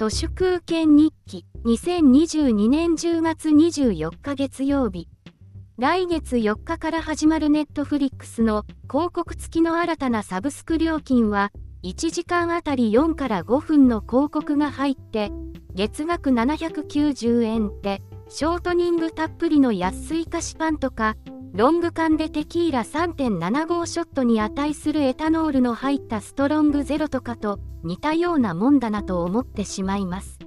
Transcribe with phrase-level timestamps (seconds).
[0.00, 5.08] 都市空権日記2022年10月24日月曜日。
[5.76, 11.52] 来月4日から始まるネットフリックスの広告付きの新たなサブスク料金は
[11.82, 15.30] 1時間あたり4から5分の広告が入って
[15.74, 21.14] 月額790円でショートニングたっぷりの安い菓子パンとか
[21.52, 30.38] ロング缶でテキーラ3.75ショットに値するエタノールの入ったストロングゼロとかと似たようなもんだなと思ってしまいます。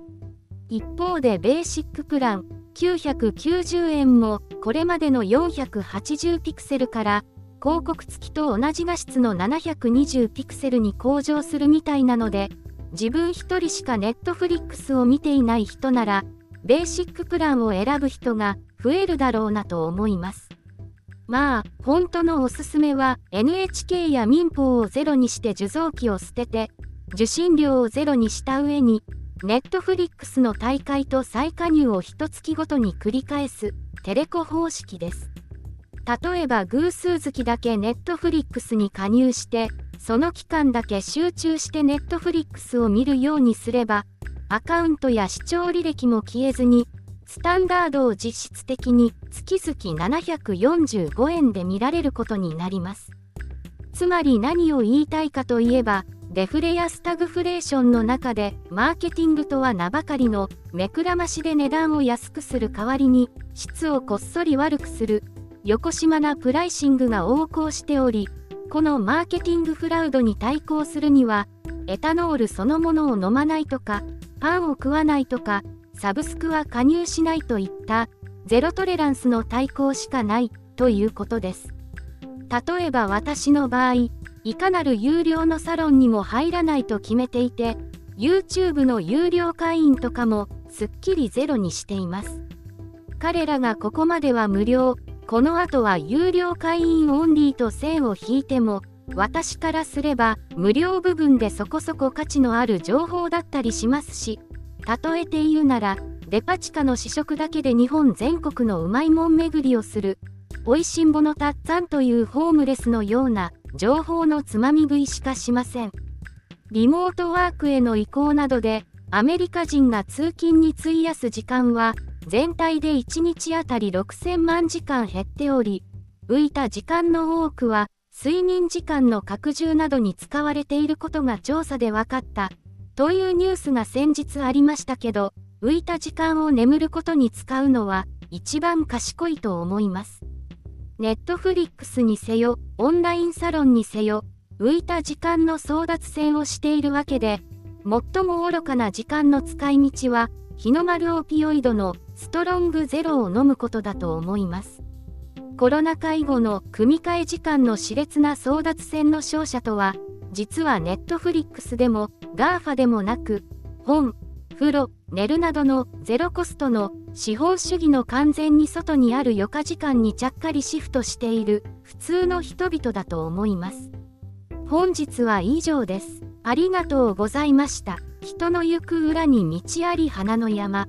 [0.70, 7.26] 一方でベーシックプラン990円もこれまでの480ピクセルから
[7.62, 12.48] 広告付きと同じ画質の720ピクセルに向上するみたいなので
[12.94, 16.24] 自分一人しかネットフリックスを見ていない人なら
[16.63, 20.48] ベーシックプランを選ぶ人が増えるだろうなと思います。
[21.27, 26.70] まあ、本当のおすすめは NHK や民放をゼロにして受像機を捨てて、
[27.13, 29.04] 受信料をゼロにした上に、
[29.44, 35.29] ネットフリックスの大会と再加入を一月ごとに繰り返すテレコ方式です。
[36.24, 44.05] 例えば偶数月だけネットフリックスに加入して、その期間だけ集中してネットフリックスを見るようにすれば、
[44.49, 46.88] アカウントや視聴履歴も消えずに、
[47.26, 53.12] スタンダードを実質的に月々745円で見られることになります。
[53.93, 65.24] つまり何を言いたいかといえば、デフレやスタグフレーションの中でマーケティングとは名ばかりの目くらましで値段を安くする代わりに質をこっそり悪くする
[65.63, 68.28] 横島なプライシングが横行しており
[68.72, 71.47] このマーケティングフラウドに対抗するには
[71.85, 74.01] エタノールそのものを飲まないとか
[74.40, 75.62] パンを食わないとか
[75.96, 78.09] サブスクは加入しないといった
[78.46, 81.74] ゼロトレランスの対抗しかないということです。
[82.68, 84.09] 例えば私の場合、
[84.44, 87.78] いかなる有料のサロンにも入らないと決めていて、
[88.18, 92.41] YouTube の有料会員とかもすっきりゼロにしています。
[93.19, 98.81] 彼らがここまでは無料、この後は有料会員オンリーと線を引いても、
[99.16, 104.40] 私からすれば無料部分でそこそこ価値のある情報だったりしますし、
[104.85, 110.19] 例えて言うなら、デパ地下の試食だけで日本全国のうまいもん巡りをする、
[110.66, 115.91] おいしんぼのたっつぁんというホームレスのような情報のつまみ食いしかしません。
[116.72, 121.93] リモートワークへの移行などで、アメリカ人が通勤に費やす時間は、
[122.27, 125.83] 全体で1日あたり6000万時間減っており、
[126.27, 132.49] 浮いた時間の多くは、睡眠時間の拡充などに使われていることが調査で分かった
[132.95, 135.33] というニュースが先日ありましたけど、
[135.63, 140.21] 浮いた時間を眠ることに使うのは一番賢いと思います。
[140.99, 144.23] ネットフリックスにせよ、オンラインサロンにせよ、
[144.59, 147.39] 浮いた時間の争奪戦をしているわけで、
[147.83, 154.83] 最も愚かな時間の使い道は、日の丸オピオイドのストロングゼロを飲むことだと思います。
[155.57, 159.95] コロナ禍以後の組み替え時間の熾烈な争奪戦の勝者とは、
[160.31, 163.44] 実はネットフリックスでも GAFA でもなく、
[163.85, 164.16] 本、
[164.57, 173.91] 風呂、寝るなどのゼロコストの資本主義の完全に外にある余暇時間にちゃっかりシフトしている普通の人々だと思います。
[174.67, 176.23] 本日は以上です。
[176.43, 177.99] ありがとうございました。
[178.22, 180.88] 人の行く裏に道あり花の山。